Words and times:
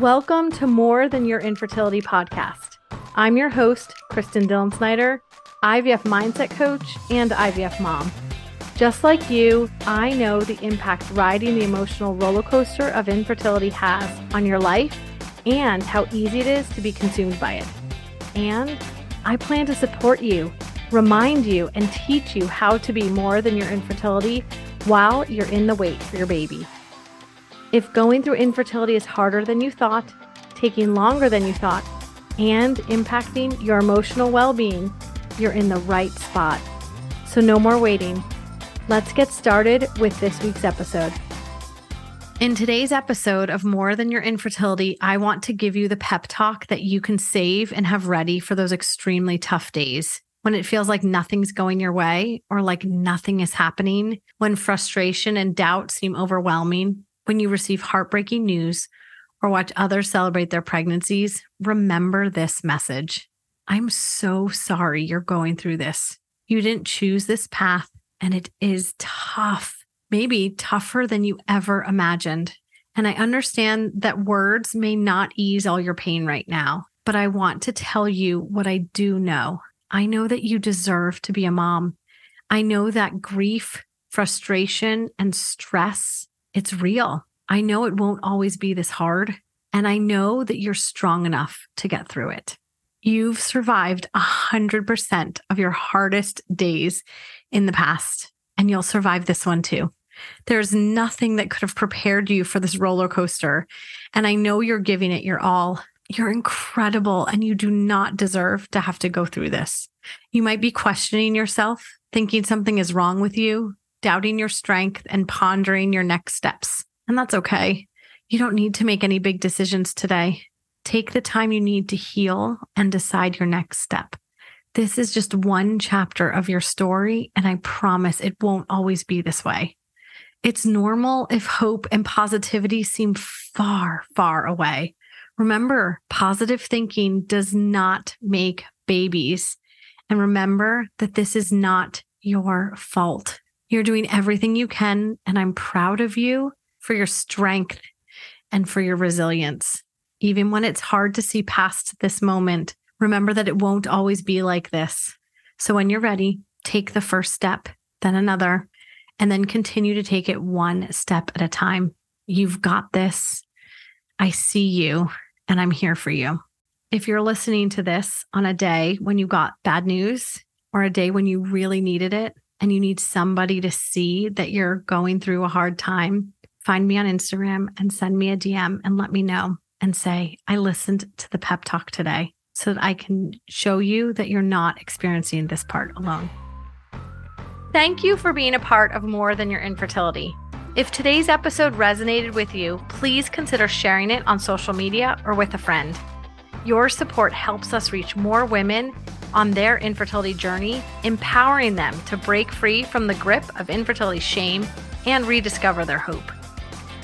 Welcome 0.00 0.50
to 0.52 0.66
More 0.66 1.06
Than 1.06 1.26
Your 1.26 1.38
Infertility 1.38 2.00
podcast. 2.00 2.78
I'm 3.14 3.36
your 3.36 3.50
host, 3.50 3.92
Kristin 4.10 4.48
Dillon 4.48 4.72
Snyder, 4.72 5.22
IVF 5.62 6.04
mindset 6.04 6.50
coach 6.50 6.96
and 7.10 7.30
IVF 7.30 7.78
mom. 7.78 8.10
Just 8.74 9.04
like 9.04 9.28
you, 9.28 9.70
I 9.82 10.14
know 10.14 10.40
the 10.40 10.58
impact 10.64 11.10
riding 11.10 11.56
the 11.56 11.64
emotional 11.64 12.14
roller 12.14 12.42
coaster 12.42 12.88
of 12.88 13.06
infertility 13.06 13.68
has 13.68 14.34
on 14.34 14.46
your 14.46 14.58
life 14.58 14.98
and 15.44 15.82
how 15.82 16.06
easy 16.10 16.40
it 16.40 16.46
is 16.46 16.66
to 16.70 16.80
be 16.80 16.90
consumed 16.90 17.38
by 17.38 17.56
it. 17.56 17.68
And 18.34 18.78
I 19.26 19.36
plan 19.36 19.66
to 19.66 19.74
support 19.74 20.22
you, 20.22 20.50
remind 20.90 21.44
you, 21.44 21.68
and 21.74 21.92
teach 21.92 22.34
you 22.34 22.46
how 22.46 22.78
to 22.78 22.92
be 22.94 23.10
more 23.10 23.42
than 23.42 23.58
your 23.58 23.68
infertility 23.68 24.42
while 24.86 25.30
you're 25.30 25.46
in 25.50 25.66
the 25.66 25.74
wait 25.74 26.02
for 26.02 26.16
your 26.16 26.26
baby. 26.26 26.66
If 27.72 27.90
going 27.94 28.22
through 28.22 28.34
infertility 28.34 28.96
is 28.96 29.06
harder 29.06 29.46
than 29.46 29.62
you 29.62 29.70
thought, 29.70 30.12
taking 30.54 30.94
longer 30.94 31.30
than 31.30 31.46
you 31.46 31.54
thought, 31.54 31.82
and 32.38 32.76
impacting 32.88 33.62
your 33.64 33.78
emotional 33.78 34.30
well 34.30 34.52
being, 34.52 34.92
you're 35.38 35.52
in 35.52 35.70
the 35.70 35.78
right 35.78 36.10
spot. 36.10 36.60
So, 37.26 37.40
no 37.40 37.58
more 37.58 37.78
waiting. 37.78 38.22
Let's 38.88 39.14
get 39.14 39.28
started 39.28 39.88
with 39.98 40.18
this 40.20 40.42
week's 40.42 40.64
episode. 40.64 41.14
In 42.40 42.54
today's 42.54 42.92
episode 42.92 43.48
of 43.48 43.64
More 43.64 43.96
Than 43.96 44.10
Your 44.10 44.20
Infertility, 44.20 44.98
I 45.00 45.16
want 45.16 45.44
to 45.44 45.54
give 45.54 45.74
you 45.74 45.88
the 45.88 45.96
pep 45.96 46.26
talk 46.28 46.66
that 46.66 46.82
you 46.82 47.00
can 47.00 47.16
save 47.16 47.72
and 47.72 47.86
have 47.86 48.06
ready 48.06 48.38
for 48.38 48.54
those 48.54 48.72
extremely 48.72 49.38
tough 49.38 49.72
days 49.72 50.20
when 50.42 50.54
it 50.54 50.66
feels 50.66 50.88
like 50.88 51.04
nothing's 51.04 51.52
going 51.52 51.80
your 51.80 51.92
way 51.92 52.42
or 52.50 52.60
like 52.60 52.84
nothing 52.84 53.40
is 53.40 53.54
happening, 53.54 54.20
when 54.38 54.56
frustration 54.56 55.38
and 55.38 55.56
doubt 55.56 55.90
seem 55.90 56.16
overwhelming, 56.16 57.04
when 57.24 57.40
you 57.40 57.48
receive 57.48 57.82
heartbreaking 57.82 58.44
news 58.44 58.88
or 59.42 59.48
watch 59.48 59.72
others 59.76 60.10
celebrate 60.10 60.50
their 60.50 60.62
pregnancies, 60.62 61.42
remember 61.60 62.30
this 62.30 62.62
message. 62.62 63.28
I'm 63.66 63.90
so 63.90 64.48
sorry 64.48 65.04
you're 65.04 65.20
going 65.20 65.56
through 65.56 65.78
this. 65.78 66.18
You 66.46 66.60
didn't 66.60 66.86
choose 66.86 67.26
this 67.26 67.48
path, 67.50 67.88
and 68.20 68.34
it 68.34 68.50
is 68.60 68.94
tough, 68.98 69.84
maybe 70.10 70.50
tougher 70.50 71.06
than 71.06 71.24
you 71.24 71.38
ever 71.48 71.82
imagined. 71.82 72.56
And 72.94 73.08
I 73.08 73.12
understand 73.12 73.92
that 73.96 74.24
words 74.24 74.74
may 74.74 74.96
not 74.96 75.32
ease 75.36 75.66
all 75.66 75.80
your 75.80 75.94
pain 75.94 76.26
right 76.26 76.46
now, 76.48 76.84
but 77.06 77.16
I 77.16 77.28
want 77.28 77.62
to 77.62 77.72
tell 77.72 78.08
you 78.08 78.40
what 78.40 78.66
I 78.66 78.78
do 78.92 79.18
know. 79.18 79.60
I 79.90 80.06
know 80.06 80.28
that 80.28 80.44
you 80.44 80.58
deserve 80.58 81.20
to 81.22 81.32
be 81.32 81.44
a 81.44 81.50
mom. 81.50 81.96
I 82.50 82.62
know 82.62 82.90
that 82.90 83.20
grief, 83.22 83.84
frustration, 84.10 85.08
and 85.18 85.34
stress 85.34 86.28
it's 86.54 86.72
real. 86.72 87.26
I 87.48 87.60
know 87.60 87.84
it 87.84 87.96
won't 87.96 88.20
always 88.22 88.56
be 88.56 88.74
this 88.74 88.90
hard. 88.90 89.34
And 89.72 89.88
I 89.88 89.98
know 89.98 90.44
that 90.44 90.60
you're 90.60 90.74
strong 90.74 91.24
enough 91.26 91.66
to 91.78 91.88
get 91.88 92.08
through 92.08 92.30
it. 92.30 92.58
You've 93.00 93.40
survived 93.40 94.06
100% 94.14 95.40
of 95.50 95.58
your 95.58 95.70
hardest 95.70 96.42
days 96.54 97.02
in 97.50 97.66
the 97.66 97.72
past, 97.72 98.32
and 98.56 98.70
you'll 98.70 98.82
survive 98.82 99.24
this 99.24 99.44
one 99.44 99.62
too. 99.62 99.92
There's 100.46 100.74
nothing 100.74 101.36
that 101.36 101.50
could 101.50 101.62
have 101.62 101.74
prepared 101.74 102.30
you 102.30 102.44
for 102.44 102.60
this 102.60 102.76
roller 102.76 103.08
coaster. 103.08 103.66
And 104.14 104.26
I 104.26 104.34
know 104.34 104.60
you're 104.60 104.78
giving 104.78 105.10
it 105.10 105.24
your 105.24 105.40
all. 105.40 105.82
You're 106.08 106.30
incredible, 106.30 107.26
and 107.26 107.42
you 107.42 107.54
do 107.54 107.70
not 107.70 108.16
deserve 108.16 108.70
to 108.72 108.80
have 108.80 108.98
to 109.00 109.08
go 109.08 109.24
through 109.24 109.50
this. 109.50 109.88
You 110.30 110.42
might 110.42 110.60
be 110.60 110.70
questioning 110.70 111.34
yourself, 111.34 111.84
thinking 112.12 112.44
something 112.44 112.78
is 112.78 112.92
wrong 112.92 113.20
with 113.20 113.38
you, 113.38 113.74
doubting 114.02 114.38
your 114.38 114.50
strength, 114.50 115.06
and 115.08 115.26
pondering 115.26 115.92
your 115.92 116.02
next 116.02 116.34
steps. 116.34 116.84
And 117.08 117.16
that's 117.16 117.34
okay. 117.34 117.86
You 118.28 118.38
don't 118.38 118.54
need 118.54 118.74
to 118.74 118.84
make 118.84 119.02
any 119.02 119.18
big 119.18 119.40
decisions 119.40 119.94
today. 119.94 120.42
Take 120.84 121.12
the 121.12 121.20
time 121.20 121.52
you 121.52 121.60
need 121.60 121.88
to 121.90 121.96
heal 121.96 122.58
and 122.76 122.92
decide 122.92 123.38
your 123.38 123.46
next 123.46 123.78
step. 123.78 124.16
This 124.74 124.98
is 124.98 125.12
just 125.12 125.34
one 125.34 125.78
chapter 125.78 126.28
of 126.30 126.48
your 126.48 126.60
story, 126.60 127.30
and 127.36 127.46
I 127.46 127.56
promise 127.56 128.20
it 128.20 128.36
won't 128.40 128.66
always 128.70 129.04
be 129.04 129.20
this 129.20 129.44
way. 129.44 129.76
It's 130.42 130.66
normal 130.66 131.26
if 131.30 131.46
hope 131.46 131.86
and 131.92 132.04
positivity 132.04 132.82
seem 132.82 133.14
far, 133.14 134.04
far 134.16 134.46
away. 134.46 134.94
Remember, 135.38 136.00
positive 136.08 136.60
thinking 136.60 137.22
does 137.22 137.54
not 137.54 138.16
make 138.20 138.64
babies. 138.86 139.56
And 140.10 140.18
remember 140.18 140.88
that 140.98 141.14
this 141.14 141.36
is 141.36 141.52
not 141.52 142.02
your 142.20 142.74
fault. 142.76 143.40
You're 143.72 143.82
doing 143.82 144.10
everything 144.10 144.54
you 144.54 144.68
can, 144.68 145.18
and 145.24 145.38
I'm 145.38 145.54
proud 145.54 146.02
of 146.02 146.18
you 146.18 146.52
for 146.78 146.92
your 146.92 147.06
strength 147.06 147.80
and 148.50 148.68
for 148.68 148.82
your 148.82 148.96
resilience. 148.96 149.82
Even 150.20 150.50
when 150.50 150.62
it's 150.62 150.82
hard 150.82 151.14
to 151.14 151.22
see 151.22 151.42
past 151.42 151.98
this 152.00 152.20
moment, 152.20 152.76
remember 153.00 153.32
that 153.32 153.48
it 153.48 153.62
won't 153.62 153.86
always 153.86 154.20
be 154.20 154.42
like 154.42 154.68
this. 154.68 155.16
So 155.58 155.72
when 155.72 155.88
you're 155.88 156.00
ready, 156.00 156.40
take 156.64 156.92
the 156.92 157.00
first 157.00 157.32
step, 157.32 157.66
then 158.02 158.14
another, 158.14 158.68
and 159.18 159.32
then 159.32 159.46
continue 159.46 159.94
to 159.94 160.02
take 160.02 160.28
it 160.28 160.42
one 160.42 160.92
step 160.92 161.30
at 161.34 161.40
a 161.40 161.48
time. 161.48 161.94
You've 162.26 162.60
got 162.60 162.92
this. 162.92 163.42
I 164.18 164.28
see 164.28 164.66
you, 164.66 165.08
and 165.48 165.58
I'm 165.58 165.70
here 165.70 165.94
for 165.94 166.10
you. 166.10 166.40
If 166.90 167.08
you're 167.08 167.22
listening 167.22 167.70
to 167.70 167.82
this 167.82 168.26
on 168.34 168.44
a 168.44 168.52
day 168.52 168.98
when 169.00 169.16
you 169.16 169.26
got 169.26 169.54
bad 169.64 169.86
news 169.86 170.44
or 170.74 170.82
a 170.82 170.90
day 170.90 171.10
when 171.10 171.24
you 171.24 171.40
really 171.40 171.80
needed 171.80 172.12
it, 172.12 172.34
and 172.62 172.72
you 172.72 172.78
need 172.78 173.00
somebody 173.00 173.60
to 173.60 173.70
see 173.72 174.28
that 174.30 174.52
you're 174.52 174.76
going 174.76 175.18
through 175.18 175.42
a 175.44 175.48
hard 175.48 175.78
time, 175.78 176.32
find 176.64 176.86
me 176.86 176.96
on 176.96 177.06
Instagram 177.06 177.66
and 177.78 177.92
send 177.92 178.16
me 178.16 178.30
a 178.30 178.36
DM 178.36 178.78
and 178.84 178.96
let 178.96 179.10
me 179.10 179.22
know 179.22 179.56
and 179.80 179.96
say, 179.96 180.36
I 180.46 180.56
listened 180.56 181.04
to 181.18 181.30
the 181.30 181.38
pep 181.38 181.64
talk 181.64 181.90
today 181.90 182.32
so 182.54 182.72
that 182.72 182.82
I 182.82 182.94
can 182.94 183.32
show 183.48 183.80
you 183.80 184.12
that 184.12 184.28
you're 184.28 184.42
not 184.42 184.80
experiencing 184.80 185.48
this 185.48 185.64
part 185.64 185.96
alone. 185.96 186.30
Thank 187.72 188.04
you 188.04 188.16
for 188.16 188.32
being 188.32 188.54
a 188.54 188.60
part 188.60 188.92
of 188.92 189.02
More 189.02 189.34
Than 189.34 189.50
Your 189.50 189.60
Infertility. 189.60 190.32
If 190.76 190.92
today's 190.92 191.28
episode 191.28 191.74
resonated 191.74 192.34
with 192.34 192.54
you, 192.54 192.80
please 192.88 193.28
consider 193.28 193.66
sharing 193.66 194.10
it 194.10 194.24
on 194.26 194.38
social 194.38 194.72
media 194.72 195.20
or 195.24 195.34
with 195.34 195.52
a 195.54 195.58
friend. 195.58 195.98
Your 196.64 196.88
support 196.88 197.32
helps 197.32 197.72
us 197.72 197.92
reach 197.92 198.14
more 198.16 198.44
women 198.44 198.92
on 199.34 199.50
their 199.50 199.78
infertility 199.78 200.34
journey, 200.34 200.82
empowering 201.02 201.74
them 201.74 201.98
to 202.06 202.16
break 202.16 202.52
free 202.52 202.82
from 202.82 203.06
the 203.06 203.14
grip 203.14 203.44
of 203.58 203.70
infertility 203.70 204.20
shame 204.20 204.66
and 205.06 205.26
rediscover 205.26 205.84
their 205.84 205.98
hope. 205.98 206.30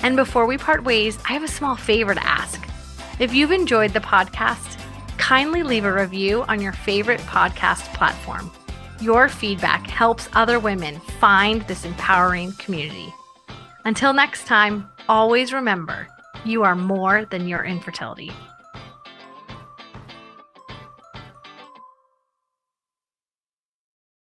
And 0.02 0.14
before 0.14 0.46
we 0.46 0.58
part 0.58 0.84
ways, 0.84 1.19
I 1.28 1.32
have 1.32 1.42
a 1.42 1.48
small 1.48 1.74
favor 1.74 2.14
to 2.14 2.26
ask. 2.26 2.69
If 3.19 3.34
you've 3.34 3.50
enjoyed 3.50 3.92
the 3.92 4.00
podcast, 4.00 4.80
kindly 5.16 5.64
leave 5.64 5.84
a 5.84 5.92
review 5.92 6.44
on 6.48 6.60
your 6.60 6.72
favorite 6.72 7.20
podcast 7.20 7.92
platform. 7.94 8.50
Your 9.00 9.28
feedback 9.28 9.88
helps 9.88 10.28
other 10.34 10.58
women 10.60 11.00
find 11.19 11.62
this 11.62 11.84
empowering 11.84 12.52
community. 12.52 13.12
Until 13.84 14.12
next 14.12 14.46
time, 14.46 14.88
always 15.08 15.52
remember 15.52 16.06
you 16.44 16.62
are 16.62 16.76
more 16.76 17.25
than 17.25 17.48
your 17.48 17.64
infertility. 17.64 18.30